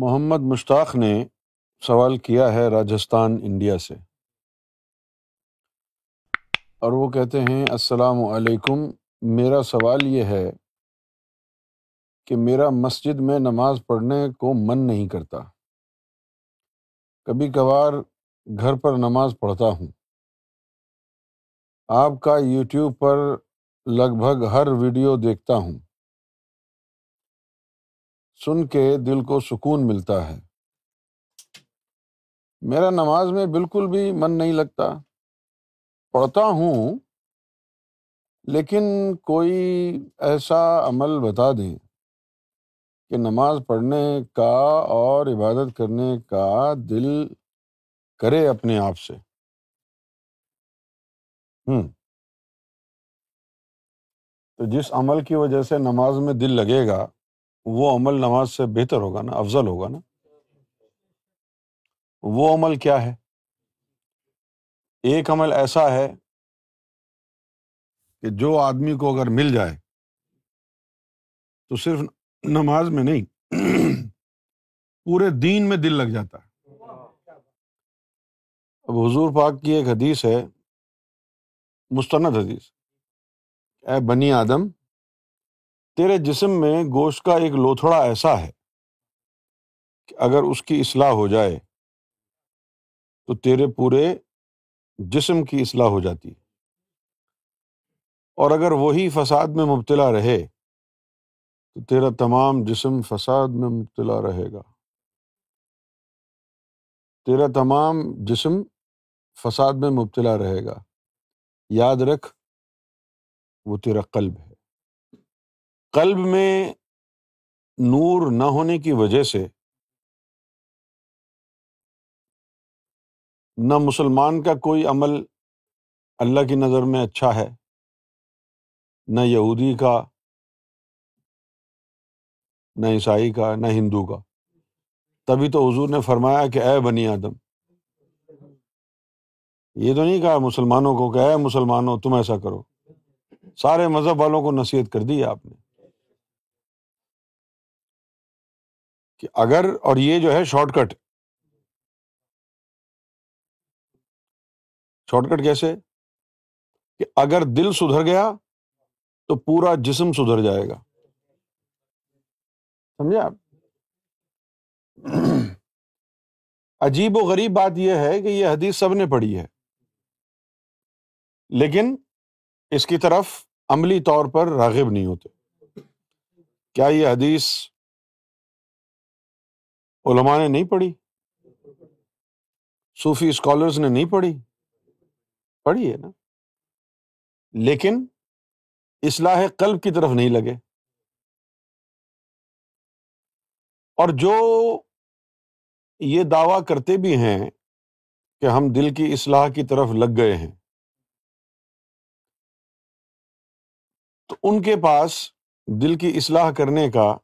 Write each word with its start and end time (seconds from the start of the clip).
محمد 0.00 0.38
مشتاق 0.40 0.96
نے 0.96 1.26
سوال 1.86 2.16
کیا 2.18 2.52
ہے 2.52 2.68
راجستھان، 2.68 3.38
انڈیا 3.42 3.78
سے۔ 3.78 3.94
اور 6.78 6.92
وہ 6.92 7.10
کہتے 7.10 7.40
ہیں، 7.40 7.66
السلام 7.70 8.24
علیکم، 8.24 8.90
میرا 9.22 9.62
سوال 9.62 10.06
یہ 10.06 10.24
ہے 10.24 10.50
کہ 12.26 12.36
میرا 12.36 12.70
مسجد 12.70 13.20
میں 13.20 13.38
نماز 13.38 13.82
پڑھنے 13.86 14.32
کو 14.32 14.52
من 14.54 14.86
نہیں 14.86 15.08
کرتا۔ 15.08 15.38
کبھی 17.24 17.48
کبھار 17.48 17.92
گھر 18.58 18.74
پر 18.74 18.92
نماز 18.92 19.34
پڑھتا 19.40 19.64
ہوں۔ 19.64 19.88
آپ 21.88 22.12
کا 22.20 22.38
یوٹیوب 22.38 22.98
پر 22.98 23.16
لگ 23.86 24.18
بھگ 24.18 24.44
ہر 24.44 24.68
ویڈیو 24.68 25.16
دیکھتا 25.16 25.54
ہوں۔ 25.54 25.87
سن 28.44 28.66
کے 28.66 28.96
دل 28.98 29.24
کو 29.24 29.40
سکون 29.40 29.86
ملتا 29.86 30.28
ہے۔ 30.28 30.40
میرا 32.62 32.90
نماز 32.90 33.32
میں 33.32 33.46
بالکل 33.46 33.86
بھی 33.86 34.12
من 34.12 34.38
نہیں 34.38 34.52
لگتا۔ 34.52 34.88
پڑھتا 36.12 36.40
ہوں، 36.40 36.98
لیکن 38.44 38.82
کوئی 39.16 39.54
ایسا 40.18 40.88
عمل 40.88 41.20
بتا 41.20 41.52
دیں 41.52 41.78
کہ 43.10 43.16
نماز 43.16 43.58
پڑھنے 43.66 44.20
کا 44.32 44.52
اور 44.88 45.26
عبادت 45.26 45.76
کرنے 45.76 46.18
کا 46.26 46.74
دل 46.90 47.28
کرے 48.18 48.48
اپنے 48.48 48.78
آپ 48.78 48.98
سے۔ 48.98 49.14
ہوں 51.66 51.88
تو 54.58 54.64
جس 54.64 54.92
عمل 54.92 55.24
کی 55.24 55.34
وجہ 55.34 55.62
سے 55.62 55.78
نماز 55.78 56.18
میں 56.18 56.34
دل 56.34 56.50
لگے 56.50 56.86
گا 56.88 57.06
وہ 57.64 57.96
عمل 57.96 58.14
نماز 58.14 58.50
سے 58.50 58.62
بہتر 58.66 58.96
ہوگا 58.96 59.22
نا، 59.22 59.32
افضل 59.32 59.66
ہوگا 59.66 59.88
نا۔ 59.88 59.98
وہ 62.22 62.54
عمل 62.54 62.76
کیا 62.76 63.02
ہے؟ 63.02 63.14
ایک 65.02 65.30
عمل 65.30 65.52
ایسا 65.52 65.90
ہے 65.90 66.14
کہ 68.20 68.28
جو 68.30 68.58
آدمی 68.58 68.96
کو 68.96 69.14
اگر 69.14 69.30
مل 69.30 69.52
جائے 69.52 69.76
تو 71.68 71.76
صرف 71.76 72.00
نماز 72.42 72.90
میں 72.90 73.04
نہیں، 73.04 73.24
پورے 75.04 75.26
دین 75.42 75.68
میں 75.68 75.76
دل 75.76 75.92
لگ 75.92 76.12
جاتا 76.14 76.38
ہے۔ 76.38 76.48
اب 78.82 78.94
حضور 78.94 79.34
پاک 79.34 79.62
کی 79.62 79.70
ایک 79.70 79.88
حدیث 79.88 80.24
ہے، 80.24 80.46
مستند 81.90 82.36
حدیث۔ 82.36 82.70
اے 83.82 84.06
بنی 84.06 84.32
آدم 84.32 84.68
تیرے 85.98 86.18
جسم 86.18 86.50
میں 86.60 86.84
گوشت 86.84 87.24
کا 87.24 87.32
ایک 87.32 87.52
لوتھڑا 87.52 88.02
ایسا 88.02 88.40
ہے 88.40 88.50
کہ 90.06 90.16
اگر 90.18 90.42
اس 90.50 90.62
کی 90.62 90.80
اصلاح 90.80 91.10
ہو 91.10 91.28
جائے 91.28 91.58
تو 93.26 93.36
تیرے 93.36 93.66
پورے 93.66 94.14
جسم 94.98 95.44
کی 95.44 95.60
اصلاح 95.60 95.86
ہو 95.86 96.00
جاتی 96.00 96.30
اور 98.36 98.50
اگر 98.50 98.72
وہی 98.72 99.08
فساد 99.08 99.46
میں 99.56 99.64
مبتلا 99.64 100.12
رہے 100.12 100.46
تو 101.74 101.84
تیرا 101.84 102.10
تمام 102.18 102.64
جسم 102.64 103.02
فساد 103.02 103.48
میں 103.48 103.68
مبتلا 103.68 104.22
رہے 104.22 104.52
گا۔ 104.52 104.62
تیرا 107.24 107.46
تمام 107.54 107.96
جسم 108.24 108.62
فساد 109.42 109.72
میں 109.72 109.90
مبتلا 109.90 110.38
رہے 110.38 110.64
گا۔ 110.64 110.82
یاد 111.70 111.96
رکھ، 111.96 112.28
وہ 113.66 113.76
تیرا 113.76 114.00
قلب 114.00 114.38
ہے۔ 114.38 114.47
قلب 115.98 116.18
میں 116.18 116.72
نور 117.78 118.32
نہ 118.32 118.44
ہونے 118.44 118.78
کی 118.78 118.92
وجہ 118.92 119.22
سے 119.22 119.46
نہ 123.56 123.74
مسلمان 123.78 124.42
کا 124.42 124.54
کوئی 124.54 124.84
عمل 124.84 125.24
اللہ 126.18 126.40
کی 126.40 126.54
نظر 126.54 126.82
میں 126.82 127.00
اچھا 127.00 127.34
ہے، 127.34 127.48
نہ 129.06 129.20
یہودی 129.20 129.76
کا، 129.76 130.04
نہ 132.76 132.86
عیسائی 132.86 133.32
کا، 133.32 133.54
نہ 133.54 133.66
ہندو 133.66 134.06
کا۔ 134.06 134.22
تبھی 135.26 135.50
تو 135.50 135.68
حضور 135.68 135.88
نے 135.88 136.00
فرمایا 136.00 136.46
کہ 136.46 136.58
اے 136.58 136.80
بنی 136.80 137.08
آدم، 137.08 137.32
یہ 139.74 139.94
تو 139.94 140.04
نہیں 140.04 140.20
کہا 140.20 140.38
مسلمانوں 140.38 140.94
کو 140.94 141.12
کہ 141.12 141.18
اے 141.18 141.36
مسلمانوں 141.36 142.00
تم 142.00 142.14
ایسا 142.14 142.38
کرو۔ 142.38 142.62
سارے 143.56 143.88
مذہب 143.88 144.20
والوں 144.20 144.42
کو 144.42 144.52
نصیحت 144.52 144.92
کر 144.92 145.00
دی 145.00 145.24
آپ 145.24 145.46
نے۔ 145.46 145.67
کہ 149.18 149.28
اگر 149.34 149.64
اور 149.82 149.96
یہ 149.96 150.22
جو 150.22 150.32
ہے 150.32 150.44
شارٹ 150.44 150.74
کٹ۔ 150.74 150.94
شارٹ 155.10 155.24
کٹ 155.30 155.42
کیسے؟ 155.42 155.74
کہ 156.98 157.04
اگر 157.16 157.40
دل 157.56 157.72
سدھر 157.72 158.06
گیا 158.06 158.32
تو 159.26 159.38
پورا 159.38 159.74
جسم 159.74 160.12
سدھر 160.12 160.42
جائے 160.42 160.68
گا۔ 160.68 160.82
سمجھے 162.98 163.18
آپ؟ 163.18 163.32
عجیب 166.80 167.16
و 167.16 167.20
غریب 167.20 167.50
بات 167.50 167.72
یہ 167.76 167.92
ہے 167.94 168.22
کہ 168.22 168.28
یہ 168.28 168.46
حدیث 168.46 168.76
سب 168.76 168.94
نے 168.94 169.04
پڑھی 169.10 169.38
ہے۔ 169.38 169.46
لیکن 171.48 171.96
اس 172.70 172.86
کی 172.86 172.98
طرف 172.98 173.46
عملی 173.68 174.00
طور 174.02 174.32
پر 174.32 174.46
راغب 174.46 174.90
نہیں 174.90 175.06
ہوتے۔ 175.06 175.28
کیا 176.72 176.88
یہ 176.88 177.06
حدیث 177.06 177.44
علماء 180.04 180.38
نے 180.38 180.48
نہیں 180.48 180.68
پڑھی؟ 180.70 180.94
صوفی 182.96 183.28
اسکالرس 183.28 183.78
نے 183.78 183.88
نہیں 183.88 184.10
پڑھی؟ 184.10 184.32
پڑھی 185.64 185.92
ہے 185.92 185.96
نا۔ 185.96 186.08
لیکن 187.52 188.06
اصلاح 189.02 189.46
قلب 189.58 189.82
کی 189.82 189.90
طرف 189.90 190.10
نہیں 190.14 190.28
لگے۔ 190.28 190.54
اور 193.94 194.08
جو 194.08 194.32
یہ 196.00 196.22
دعوی 196.30 196.64
کرتے 196.68 196.96
بھی 197.02 197.16
ہیں 197.16 197.50
کہ 198.40 198.46
ہم 198.46 198.62
دل 198.74 198.94
کی 198.94 199.12
اصلاح 199.12 199.48
کی 199.48 199.62
طرف 199.66 199.88
لگ 199.94 200.16
گئے 200.16 200.36
ہیں، 200.36 200.56
تو 204.26 204.36
ان 204.42 204.62
کے 204.62 204.74
پاس 204.82 205.32
دل 205.82 205.98
کی 205.98 206.12
اصلاح 206.16 206.50
کرنے 206.58 206.90
کا 206.90 207.16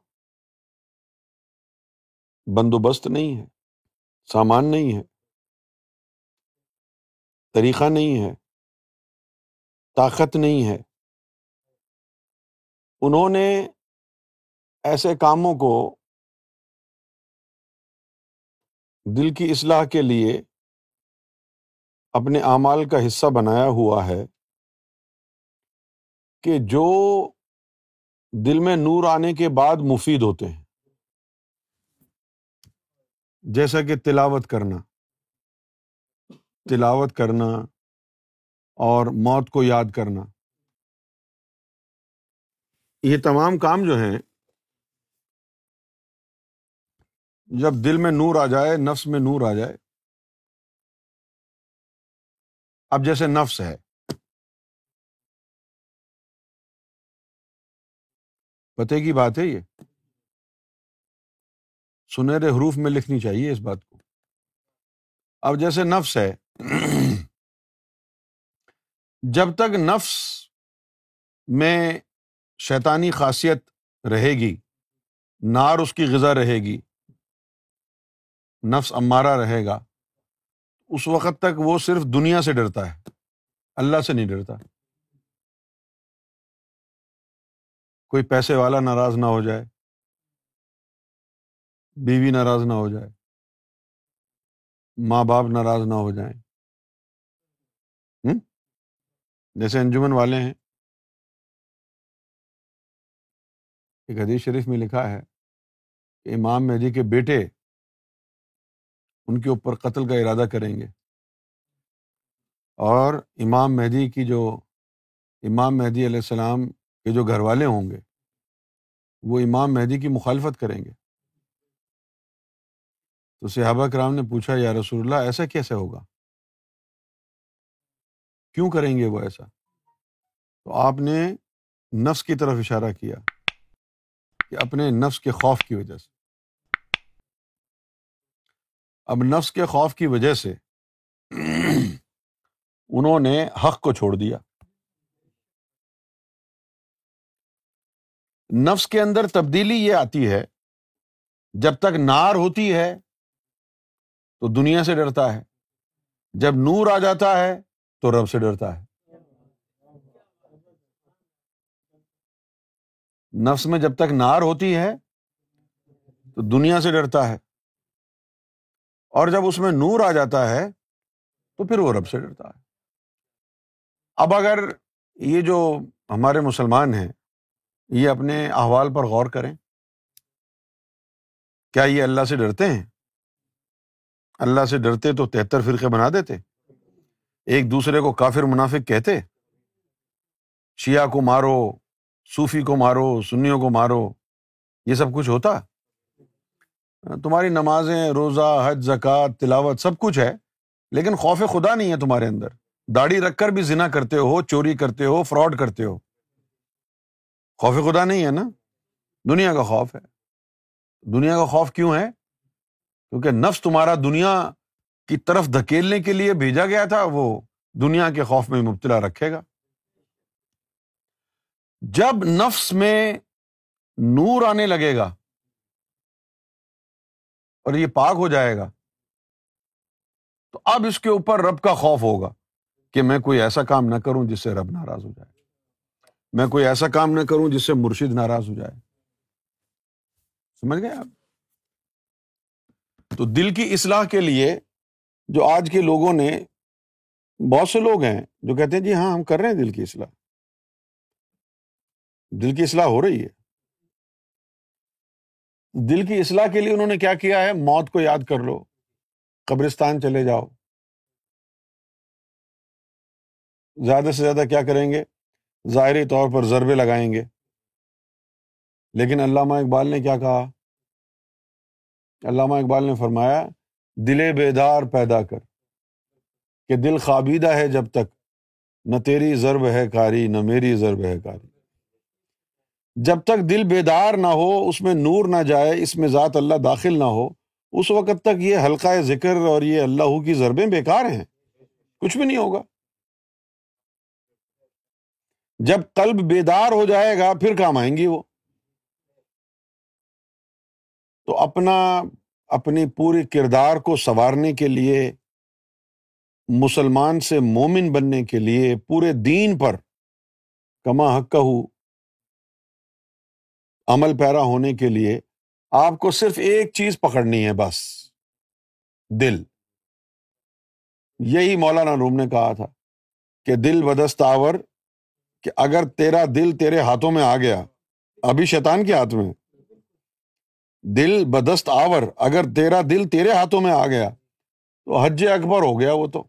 بندوبست 2.47 3.07
نہیں 3.07 3.41
ہے، 3.41 3.45
سامان 4.25 4.71
نہیں 4.71 4.97
ہے، 4.97 5.03
طریقہ 7.53 7.83
نہیں 7.89 8.29
ہے، 8.29 8.33
طاقت 9.95 10.35
نہیں 10.35 10.69
ہے۔ 10.69 10.77
انہوں 13.01 13.29
نے 13.29 13.67
ایسے 14.83 15.15
کاموں 15.15 15.53
کو 15.53 15.95
دل 19.17 19.33
کی 19.33 19.51
اصلاح 19.51 19.85
کے 19.85 20.01
لیے 20.01 20.41
اپنے 22.13 22.39
اعمال 22.39 22.89
کا 22.89 23.07
حصہ 23.07 23.25
بنایا 23.25 23.65
ہوا 23.65 24.05
ہے 24.05 24.25
کہ 26.43 26.57
جو 26.59 26.85
دل 28.45 28.59
میں 28.59 28.75
نور 28.75 29.03
آنے 29.03 29.33
کے 29.33 29.49
بعد 29.49 29.75
مفید 29.93 30.21
ہوتے 30.21 30.45
ہیں۔ 30.45 30.64
جیسا 33.53 33.77
کہ 33.87 33.95
تلاوت 33.95 34.47
کرنا۔ 34.49 34.77
تلاوت 36.69 37.15
کرنا 37.15 37.45
اور 38.75 39.05
موت 39.05 39.49
کو 39.49 39.63
یاد 39.63 39.83
کرنا۔ 39.95 40.21
یہ 43.03 43.17
تمام 43.23 43.57
کام 43.57 43.79
جو 43.87 43.93
ہیں، 43.93 44.19
جب 47.45 47.71
دل 47.85 47.97
میں 47.97 48.11
نور 48.11 48.35
آ 48.35 48.45
جائے، 48.45 48.91
نفس 48.91 49.07
میں 49.07 49.19
نور 49.19 49.41
آ 49.41 49.53
جائے۔ 49.59 49.77
اب 52.89 52.99
جیسے 53.05 53.27
نفس 53.27 53.61
ہے۔ 53.61 53.75
پتے 58.75 58.99
کی 58.99 59.13
بات 59.13 59.31
ہے 59.37 59.43
یہ؟ 59.45 59.59
سنہرے 62.15 62.47
حروف 62.47 62.77
میں 62.77 62.91
لکھنی 62.91 63.19
چاہیے 63.19 63.51
اس 63.51 63.59
بات 63.59 63.85
کو۔ 63.85 63.97
اب 65.41 65.59
جیسے 65.59 65.83
نفس 65.83 66.17
ہے، 66.17 66.35
جب 69.23 69.55
تک 69.55 69.75
نفس 69.75 70.13
میں 71.47 71.99
شیطانی 72.59 73.11
خاصیت 73.11 73.69
رہے 74.03 74.31
گی، 74.31 74.55
نار 75.53 75.79
اس 75.79 75.93
کی 75.93 76.05
غذا 76.05 76.33
رہے 76.35 76.57
گی، 76.63 76.77
نفس 78.63 78.93
امارا 78.93 79.37
رہے 79.37 79.65
گا، 79.65 79.79
اس 80.89 81.07
وقت 81.07 81.39
تک 81.39 81.59
وہ 81.59 81.77
صرف 81.77 82.03
دنیا 82.13 82.41
سے 82.41 82.53
ڈرتا 82.53 82.81
ہے، 82.85 83.01
اللہ 83.75 84.01
سے 84.01 84.13
نہیں 84.13 84.27
ڈرتا۔ 84.27 84.53
کوئی 88.09 88.23
پیسے 88.25 88.55
والا 88.55 88.79
ناراض 88.79 89.17
نہ 89.17 89.25
ہو 89.25 89.41
جائے۔ 89.41 89.74
بیوی 91.95 92.31
ناراض 92.31 92.61
نہ 92.67 92.73
ہو 92.73 92.89
جائے۔ 92.89 93.09
ماں 95.09 95.23
باپ 95.23 95.45
ناراض 95.53 95.87
نہ 95.87 95.93
ہو 95.93 96.11
جائیں۔ 96.11 96.41
جیسے 99.55 99.79
انجمن 99.79 100.11
والے 100.11 100.35
ہیں۔ 100.35 100.53
ایک 104.07 104.17
حدیث 104.17 104.41
شریف 104.41 104.67
میں 104.67 104.77
لکھا 104.77 105.09
ہے 105.09 105.21
کہ 106.23 106.29
امام 106.29 106.67
مہدی 106.67 106.93
کے 106.93 107.01
بیٹے 107.01 107.37
ان 109.27 109.41
کے 109.41 109.49
اوپر 109.49 109.75
قتل 109.75 110.07
کا 110.07 110.15
ارادہ 110.15 110.47
کریں 110.49 110.75
گے۔ 110.75 110.85
اور 112.77 113.13
امام 113.15 113.75
مہدی 113.75 114.09
کی 114.09 114.27
جو، 114.27 114.59
امام 115.43 115.77
مہدی 115.77 116.05
علیہ 116.05 116.15
السلام 116.15 116.69
کے 116.69 117.13
جو 117.13 117.23
گھر 117.23 117.39
والے 117.39 117.65
ہوں 117.65 117.91
گے، 117.91 117.97
وہ 119.23 119.39
امام 119.39 119.73
مہدی 119.73 119.99
کی 119.99 120.07
مخالفت 120.07 120.59
کریں 120.59 120.85
گے۔ 120.85 121.04
تو 123.41 123.47
صحابہ 123.47 123.87
کرام 123.87 124.15
نے 124.15 124.21
پوچھا، 124.21 124.53
یا 124.55 124.73
رسول 124.73 124.99
اللہ، 124.99 125.15
ایسا 125.15 125.45
کیسے 125.45 125.73
ہوگا؟ 125.73 125.99
کیوں 128.53 128.71
کریں 128.71 128.97
گے 128.97 129.05
وہ 129.05 129.19
ایسا؟ 129.19 129.45
تو 130.63 130.73
آپ 130.73 130.93
نے 130.93 131.33
نفس 132.09 132.23
کی 132.23 132.35
طرف 132.35 132.53
اشارہ 132.59 132.93
کیا 132.93 133.15
کہ 134.49 134.55
اپنے 134.55 135.07
نفس 135.07 135.19
کے 135.19 135.31
خوف 135.31 135.59
کی 135.59 135.75
وجہ 135.75 135.97
سے۔ 135.97 136.09
اب 139.05 139.17
نفس 139.37 139.51
کے 139.51 139.65
خوف 139.65 139.95
کی 139.95 140.07
وجہ 140.07 140.33
سے 140.33 140.53
انہوں 142.89 143.19
نے 143.19 143.47
حق 143.63 143.81
کو 143.81 143.93
چھوڑ 143.93 144.15
دیا۔ 144.15 144.37
نفس 148.73 148.87
کے 148.87 149.01
اندر 149.01 149.27
تبدیلی 149.27 149.75
یہ 149.75 149.93
آتی 149.93 150.31
ہے، 150.31 150.45
جب 151.53 151.75
تک 151.75 151.93
نار 152.05 152.35
ہوتی 152.35 152.73
ہے 152.73 153.04
تو 154.45 154.53
دنیا 154.53 154.83
سے 154.83 154.95
ڈرتا 154.95 155.33
ہے۔ 155.33 155.43
جب 156.33 156.51
نور 156.51 156.91
آ 156.91 156.97
جاتا 156.97 157.39
ہے 157.39 157.61
تو 158.01 158.11
رب 158.11 158.29
سے 158.29 158.39
ڈرتا 158.39 158.79
ہے۔ 158.79 158.85
نفس 163.51 163.65
میں 163.65 163.79
جب 163.79 163.95
تک 163.95 164.11
نار 164.11 164.41
ہوتی 164.41 164.75
ہے 164.75 164.97
تو 166.35 166.49
دنیا 166.49 166.81
سے 166.81 166.91
ڈرتا 166.91 167.27
ہے۔ 167.27 167.35
اور 169.09 169.27
جب 169.27 169.45
اس 169.47 169.59
میں 169.59 169.71
نور 169.71 169.99
آ 169.99 170.11
جاتا 170.11 170.49
ہے 170.49 170.71
تو 171.57 171.67
پھر 171.67 171.79
وہ 171.79 171.93
رب 171.93 172.07
سے 172.07 172.19
ڈرتا 172.19 172.47
ہے۔ 172.47 172.61
اب 174.15 174.33
اگر 174.33 174.59
یہ 175.15 175.41
جو 175.41 175.79
ہمارے 176.09 176.39
مسلمان 176.39 176.93
ہیں، 176.93 177.07
یہ 177.87 178.09
اپنے 178.09 178.47
احوال 178.47 178.93
پر 178.93 179.03
غور 179.05 179.25
کریں، 179.25 179.55
کیا 181.73 181.83
یہ 181.83 182.03
اللہ 182.03 182.23
سے 182.23 182.35
ڈرتے 182.35 182.65
ہیں؟ 182.65 182.94
اللہ 184.39 184.65
سے 184.65 184.77
ڈرتے 184.77 185.13
تو 185.13 185.27
تہتر 185.27 185.61
فرقے 185.61 185.87
بنا 185.87 186.09
دیتے۔ 186.09 186.35
ایک 187.45 187.71
دوسرے 187.71 187.99
کو 187.99 188.13
کافر 188.13 188.43
منافق 188.43 188.87
کہتے۔ 188.87 189.19
شیعہ 190.77 191.07
کو 191.07 191.21
مارو، 191.21 191.71
صوفی 192.35 192.61
کو 192.61 192.75
مارو، 192.75 193.21
سنیوں 193.21 193.59
کو 193.59 193.69
مارو، 193.69 194.13
یہ 194.85 194.93
سب 194.93 195.13
کچھ 195.13 195.29
ہوتا۔ 195.29 195.59
تمہاری 197.23 197.49
نمازیں، 197.49 198.09
روزہ، 198.09 198.67
حج، 198.69 198.85
زکوٰۃ، 198.85 199.27
تلاوت 199.39 199.79
سب 199.79 199.97
کچھ 199.99 200.19
ہے، 200.19 200.33
لیکن 200.91 201.15
خوف 201.15 201.39
خدا 201.39 201.75
نہیں 201.75 201.91
ہے 201.91 201.97
تمہارے 201.97 202.27
اندر۔ 202.27 202.47
داڑھی 202.87 203.21
رکھ 203.21 203.37
کر 203.37 203.49
بھی 203.49 203.61
ذنا 203.61 203.87
کرتے 203.87 204.17
ہو، 204.17 204.41
چوری 204.41 204.77
کرتے 204.77 205.05
ہو، 205.05 205.23
فراڈ 205.23 205.59
کرتے 205.59 205.83
ہو۔ 205.83 205.97
خوف 207.57 207.91
خدا 207.91 208.05
نہیں 208.05 208.25
ہے 208.25 208.31
نا؟ 208.31 208.49
دنیا 209.29 209.53
کا 209.53 209.63
خوف 209.63 209.95
ہے۔ 209.95 210.15
دنیا 211.01 211.37
کا 211.37 211.45
خوف 211.45 211.71
کیوں 211.71 211.95
ہے؟ 211.95 212.24
کیونکہ 213.09 213.31
نفس 213.31 213.61
تمہارا 213.61 213.95
دنیا 213.95 214.51
کی 215.07 215.17
طرف 215.17 215.45
دھکیلنے 215.45 215.99
کے 215.99 216.13
لیے 216.13 216.33
بھیجا 216.33 216.65
گیا 216.65 216.85
تھا، 216.85 217.03
وہ 217.03 217.41
دنیا 217.73 218.11
کے 218.11 218.23
خوف 218.23 218.49
میں 218.49 218.61
مبتلا 218.61 219.01
رکھے 219.01 219.31
گا۔ 219.31 219.41
جب 221.81 222.25
نفس 222.25 222.73
میں 222.73 223.13
نور 223.97 224.41
آنے 224.47 224.67
لگے 224.67 224.95
گا 224.95 225.15
اور 227.63 227.73
یہ 227.73 227.87
پاک 227.87 228.15
ہو 228.15 228.27
جائے 228.27 228.57
گا، 228.57 228.71
تو 230.51 230.61
اب 230.65 230.85
اس 230.87 230.99
کے 230.99 231.09
اوپر 231.09 231.39
رب 231.39 231.61
کا 231.61 231.73
خوف 231.73 232.03
ہوگا 232.03 232.29
کہ 232.91 233.01
میں 233.01 233.19
کوئی 233.19 233.41
ایسا 233.41 233.63
کام 233.63 233.85
نہ 233.85 233.95
کروں 233.95 234.27
جس 234.27 234.39
سے 234.39 234.53
رب 234.53 234.71
ناراض 234.71 235.05
ہو 235.05 235.11
جائے۔ 235.11 235.31
میں 236.33 236.47
کوئی 236.47 236.65
ایسا 236.65 236.87
کام 236.87 237.11
نہ 237.11 237.21
کروں 237.29 237.51
جس 237.51 237.63
سے 237.63 237.73
مرشد 237.73 238.13
ناراض 238.13 238.49
ہو 238.49 238.53
جائے۔ 238.53 238.71
سمجھ 240.61 240.81
گئے 240.81 240.91
آپ؟ 240.91 241.24
تو 243.17 243.25
دل 243.25 243.53
کی 243.53 243.73
اصلاح 243.73 244.03
کے 244.03 244.21
لیے 244.21 244.59
جو 245.27 245.43
آج 245.43 245.69
کے 245.71 245.81
لوگوں 245.81 246.13
نے 246.13 246.43
بہت 247.51 247.69
سے 247.69 247.79
لوگ 247.79 248.03
ہیں 248.03 248.21
جو 248.41 248.55
کہتے 248.55 248.77
ہیں 248.77 248.83
جی 248.83 248.93
ہاں 248.93 249.13
ہم 249.13 249.23
کر 249.23 249.39
رہے 249.39 249.47
ہیں 249.47 249.55
دل 249.55 249.71
کی 249.71 249.81
اصلاح۔ 249.81 250.07
دل 252.31 252.55
کی 252.55 252.63
اصلاح 252.63 252.85
ہو 252.85 253.01
رہی 253.01 253.23
ہے۔ 253.23 253.45
دل 255.89 256.05
کی 256.05 256.19
اصلاح 256.19 256.47
کے 256.47 256.61
لیے 256.61 256.73
انہوں 256.73 256.87
نے 256.87 256.97
کیا 256.97 257.13
کیا 257.13 257.43
ہے؟ 257.43 257.53
موت 257.53 257.89
کو 257.89 258.01
یاد 258.01 258.19
کر 258.29 258.39
لو۔ 258.39 258.63
قبرستان 259.45 260.01
چلے 260.01 260.23
جاؤ۔ 260.23 260.45
زیادہ 263.85 264.11
سے 264.11 264.23
زیادہ 264.23 264.47
کیا 264.49 264.61
کریں 264.61 264.91
گے؟ 264.91 265.03
ظاہری 265.69 266.05
طور 266.05 266.33
پر 266.33 266.45
ضربے 266.45 266.75
لگائیں 266.75 267.13
گے۔ 267.13 267.23
لیکن 268.93 269.19
علامہ 269.19 269.53
اقبال 269.53 269.87
نے 269.87 269.99
کیا 269.99 270.17
کہا؟ 270.17 270.54
علامہ 272.23 272.55
اقبال 272.55 272.83
نے 272.83 272.95
فرمایا 272.95 273.47
دل 273.97 274.33
بیدار 274.33 274.83
پیدا 274.83 275.21
کر، 275.21 275.39
کہ 276.67 276.75
دل 276.75 276.97
خابیدہ 276.97 277.47
ہے 277.47 277.67
جب 277.67 277.85
تک 277.87 278.13
نہ 278.85 278.95
تیری 278.99 279.35
ضرب 279.35 279.65
ہے 279.65 279.87
کاری، 279.87 280.27
نہ 280.27 280.41
میری 280.41 280.75
ضرب 280.75 281.03
ہے 281.03 281.19
کاری۔ 281.23 281.47
جب 282.95 283.21
تک 283.21 283.49
دل 283.49 283.63
بیدار 283.63 284.13
نہ 284.13 284.27
ہو، 284.27 284.69
اس 284.69 284.81
میں 284.81 284.93
نور 284.93 285.25
نہ 285.25 285.43
جائے، 285.43 285.81
اس 285.81 285.95
میں 285.95 286.07
ذات 286.07 286.35
اللہ 286.35 286.55
داخل 286.55 286.99
نہ 286.99 287.03
ہو، 287.03 287.29
اس 287.71 287.91
وقت 287.91 288.21
تک 288.21 288.41
یہ 288.41 288.57
حلقہ 288.57 289.01
ذکر 289.01 289.35
اور 289.35 289.61
یہ 289.61 289.81
اللہ 289.81 290.21
کی 290.21 290.33
ضربیں 290.33 290.67
بیکار 290.67 291.05
ہیں۔ 291.05 291.25
کچھ 292.01 292.17
بھی 292.17 292.25
نہیں 292.25 292.37
ہوگا۔ 292.37 292.61
جب 295.59 295.79
قلب 295.93 296.21
بیدار 296.21 296.71
ہو 296.71 296.85
جائے 296.85 297.17
گا، 297.17 297.33
پھر 297.33 297.55
کام 297.55 297.77
آئیں 297.77 297.97
گی 297.97 298.07
وہ۔ 298.07 298.21
تو 301.25 301.37
اپنا، 301.37 302.01
اپنی 302.47 302.85
پوری 302.85 303.23
کردار 303.23 303.77
کو 303.77 303.95
سنوارنے 303.95 304.53
کے 304.53 304.67
لیے، 304.67 305.11
مسلمان 306.47 307.19
سے 307.19 307.39
مومن 307.39 307.93
بننے 307.93 308.23
کے 308.23 308.39
لیے 308.39 308.75
پورے 308.75 309.13
دین 309.13 309.57
پر 309.57 309.75
کما 310.83 311.17
حق 311.17 311.35
عمل 313.87 314.17
پیرا 314.17 314.41
ہونے 314.41 314.73
کے 314.73 314.89
لیے 314.89 315.19
آپ 315.71 315.99
کو 315.99 316.11
صرف 316.11 316.37
ایک 316.37 316.73
چیز 316.73 316.99
پکڑنی 316.99 317.45
ہے 317.45 317.53
بس، 317.53 317.77
دل۔ 319.09 319.43
یہی 321.19 321.55
مولانا 321.55 321.95
روم 321.95 322.15
نے 322.15 322.27
کہا 322.27 322.53
تھا 322.53 322.65
کہ 323.45 323.55
دل 323.55 323.83
بدستاور 323.83 324.55
کہ 325.43 325.51
اگر 325.57 325.87
تیرا 325.87 326.25
دل 326.25 326.57
تیرے 326.57 326.79
ہاتھوں 326.79 327.11
میں 327.11 327.23
آ 327.23 327.37
گیا، 327.37 327.63
ابھی 328.23 328.45
شیطان 328.45 328.85
کے 328.85 328.93
ہاتھ 328.93 329.15
میں۔ 329.15 329.33
دل 330.87 331.25
بدست 331.25 331.69
آور، 331.69 332.03
اگر 332.15 332.43
تیرا 332.55 332.81
دل 332.81 333.09
تیرے 333.09 333.31
ہاتھوں 333.31 333.61
میں 333.61 333.71
آ 333.71 333.87
گیا، 333.87 334.09
تو 334.85 334.97
حج 334.97 335.27
اکبر 335.27 335.61
ہو 335.61 335.79
گیا 335.79 335.93
وہ 335.93 336.07
تو۔ 336.07 336.23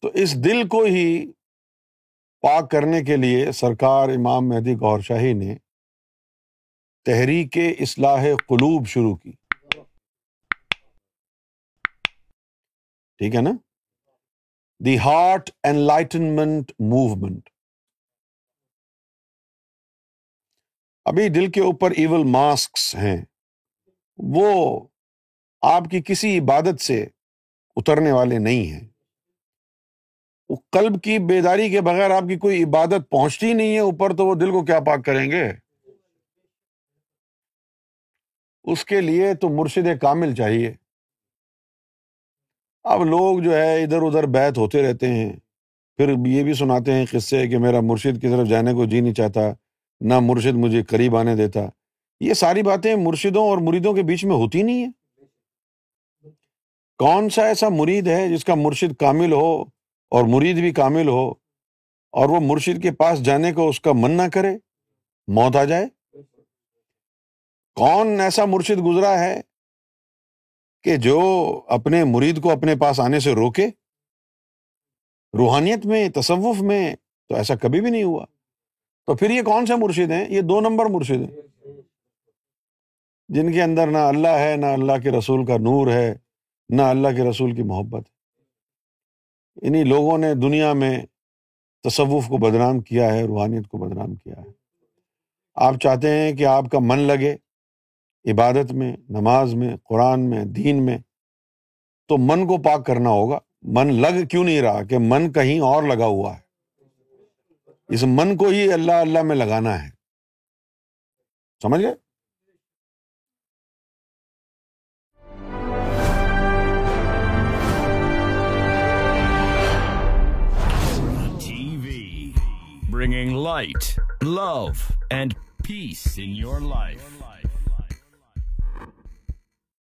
تو 0.00 0.08
اس 0.08 0.44
دل 0.44 0.68
کو 0.68 0.84
ہی 0.84 1.32
پاک 2.40 2.70
کرنے 2.70 3.04
کے 3.04 3.16
لیے 3.16 3.52
سرکار 3.52 4.08
امام 4.08 4.48
مہدی 4.48 4.74
گور 4.74 5.00
شاہی 5.00 5.32
نے 5.32 5.56
تحریک 7.04 7.58
اصلاح 7.80 8.22
قلوب 8.22 8.86
شروع 8.86 9.16
کی۔ 9.16 9.32
ٹھیک 13.18 13.34
ہے 13.34 13.40
نا؟ 13.40 13.50
The 14.84 14.98
heart 14.98 15.50
and 15.62 15.78
enlightenment 15.78 16.72
movement. 16.78 17.50
ابھی 21.08 21.28
دل 21.28 21.50
کے 21.50 21.60
اوپر 21.60 21.90
ایول 21.90 22.24
ماسکس 22.24 22.94
ہیں۔ 22.94 23.24
وہ 24.18 24.80
آپ 25.62 25.82
کی 25.90 26.02
کسی 26.02 26.38
عبادت 26.38 26.80
سے 26.80 27.06
اترنے 27.76 28.12
والے 28.12 28.38
نہیں 28.38 28.72
ہیں۔ 28.72 28.88
وہ 30.48 30.56
قلب 30.70 31.02
کی 31.02 31.18
بیداری 31.18 31.70
کے 31.70 31.80
بغیر 31.80 32.10
آپ 32.10 32.22
کی 32.28 32.36
کوئی 32.36 32.64
عبادت 32.64 33.10
پہنچتی 33.10 33.52
نہیں 33.52 33.74
ہے، 33.74 33.78
اوپر 33.78 34.16
تو 34.16 34.26
وہ 34.26 34.34
دل 34.34 34.50
کو 34.50 34.64
کیا 34.64 34.80
پاک 34.80 35.04
کریں 35.04 35.30
گے؟ 35.30 35.50
اس 38.64 38.84
کے 38.84 39.00
لیے 39.00 39.34
تو 39.34 39.48
مرشد 39.48 40.00
کامل 40.00 40.34
چاہیے۔ 40.34 40.72
اب 42.84 43.04
لوگ 43.04 43.38
جو 43.38 43.56
ہے 43.56 43.82
ادھر 43.82 44.02
ادھر 44.02 44.26
بیت 44.26 44.58
ہوتے 44.58 44.82
رہتے 44.82 45.08
ہیں۔ 45.08 45.32
پھر 45.96 46.08
یہ 46.26 46.42
بھی 46.42 46.54
سناتے 46.54 46.92
ہیں 46.92 47.06
قصے 47.10 47.48
کہ 47.48 47.58
میرا 47.58 47.80
مرشد 47.80 48.20
کی 48.20 48.28
طرف 48.28 48.48
جانے 48.48 48.72
کو 48.72 48.84
جی 48.84 49.00
نہیں 49.00 49.14
چاہتا۔ 49.14 49.40
نہ 50.00 50.14
مرشد 50.20 50.54
مجھے 50.54 50.82
قریب 50.82 51.16
آنے 51.16 51.36
دیتا۔ 51.36 51.60
یہ 52.20 52.34
ساری 52.34 52.62
باتیں 52.62 52.96
مرشدوں 52.96 53.48
اور 53.48 53.58
مریدوں 53.58 53.94
کے 53.94 54.02
بیچ 54.02 54.24
میں 54.24 54.36
ہوتی 54.36 54.62
نہیں 54.62 54.84
ہیں۔ 54.84 54.92
کون 56.98 57.30
سا 57.30 57.46
ایسا 57.46 57.68
مرید 57.68 58.06
ہے 58.06 58.28
جس 58.28 58.44
کا 58.44 58.54
مرشد 58.54 58.96
کامل 58.96 59.32
ہو 59.32 59.62
اور 60.10 60.24
مرید 60.24 60.56
بھی 60.56 60.72
کامل 60.72 61.08
ہو 61.08 61.30
اور 62.10 62.28
وہ 62.28 62.40
مرشد 62.42 62.82
کے 62.82 62.92
پاس 62.92 63.22
جانے 63.22 63.52
کو 63.52 63.68
اس 63.68 63.80
کا 63.80 63.92
من 63.94 64.10
نہ 64.10 64.22
کرے؟ 64.32 64.58
موت 65.28 65.56
آ 65.56 65.64
جائے۔ 65.64 65.86
کون 67.74 68.20
ایسا 68.20 68.44
مرشد 68.44 68.86
گزرا 68.86 69.20
ہے 69.20 69.40
کہ 70.82 70.96
جو 70.96 71.20
اپنے 71.68 72.04
مرید 72.04 72.42
کو 72.42 72.50
اپنے 72.50 72.76
پاس 72.76 73.00
آنے 73.00 73.20
سے 73.20 73.32
روکے؟ 73.32 73.66
روحانیت 75.38 75.86
میں، 75.86 76.08
تصوف 76.08 76.56
میں 76.60 76.96
تو 77.28 77.34
ایسا 77.34 77.54
کبھی 77.54 77.80
بھی 77.80 77.90
نہیں 77.90 78.02
ہوا۔ 78.02 78.24
تو 79.08 79.16
پھر 79.16 79.30
یہ 79.30 79.42
کون 79.42 79.66
سے 79.66 79.74
مرشد 79.74 80.10
ہیں؟ 80.10 80.26
یہ 80.28 80.40
دو 80.40 80.60
نمبر 80.60 80.86
مرشد 80.86 81.20
ہیں۔ 81.20 81.36
جن 83.28 83.52
کے 83.52 83.62
اندر 83.62 83.86
نہ 83.86 83.98
اللہ 83.98 84.28
ہے، 84.28 84.56
نہ 84.56 84.66
اللہ 84.66 84.92
کے 85.02 85.10
رسول 85.10 85.46
کا 85.46 85.56
نور 85.56 85.86
ہے، 85.86 86.14
نہ 86.68 86.82
اللہ 86.82 87.08
کے 87.08 87.30
رسول 87.30 87.54
کی 87.54 87.62
محبت 87.62 88.02
ہے۔ 88.06 88.14
انہیں 89.68 89.84
لوگوں 89.84 90.18
نے 90.18 90.34
دنیا 90.34 90.72
میں 90.72 90.98
تصوف 91.82 92.28
کو 92.28 92.36
بدنام 92.36 92.80
کیا 92.80 93.14
ہے، 93.14 93.24
روحانیت 93.24 93.68
کو 93.68 93.78
بدنام 93.78 94.14
کیا 94.14 94.34
ہے۔ 94.36 94.50
آپ 95.54 95.74
چاہتے 95.82 96.10
ہیں 96.10 96.32
کہ 96.32 96.46
آپ 96.46 96.64
کا 96.72 96.78
من 96.80 96.98
لگے 96.98 97.36
عبادت 98.30 98.72
میں، 98.72 98.96
نماز 99.08 99.54
میں، 99.54 99.76
قرآن 99.84 100.30
میں، 100.30 100.44
دین 100.44 100.86
میں، 100.86 100.98
تو 102.08 102.16
من 102.18 102.46
کو 102.46 102.62
پاک 102.62 102.86
کرنا 102.86 103.10
ہوگا۔ 103.10 103.38
من 103.62 103.94
لگ 103.94 104.26
کیوں 104.26 104.44
نہیں 104.44 104.60
رہا 104.60 104.82
کہ 104.82 104.98
من 104.98 105.32
کہیں 105.32 105.60
اور 105.60 105.82
لگا 105.82 106.06
ہوا 106.06 106.36
ہے؟ 106.36 106.47
اس 107.88 108.04
من 108.06 108.36
کو 108.36 108.48
ہی 108.48 108.72
اللہ 108.72 108.92
اللہ 108.92 109.22
میں 109.22 109.36
لگانا 109.36 109.84
ہے۔ 109.84 109.88
سمجھ 111.62 111.80
گئے؟ 111.80 111.94
Bringing 122.90 123.42
light 123.44 124.00
love 124.22 124.66
and 125.10 125.34
peace 125.68 126.18
in 126.22 126.30
your 126.30 126.60
life 126.60 127.02
life 127.20 127.47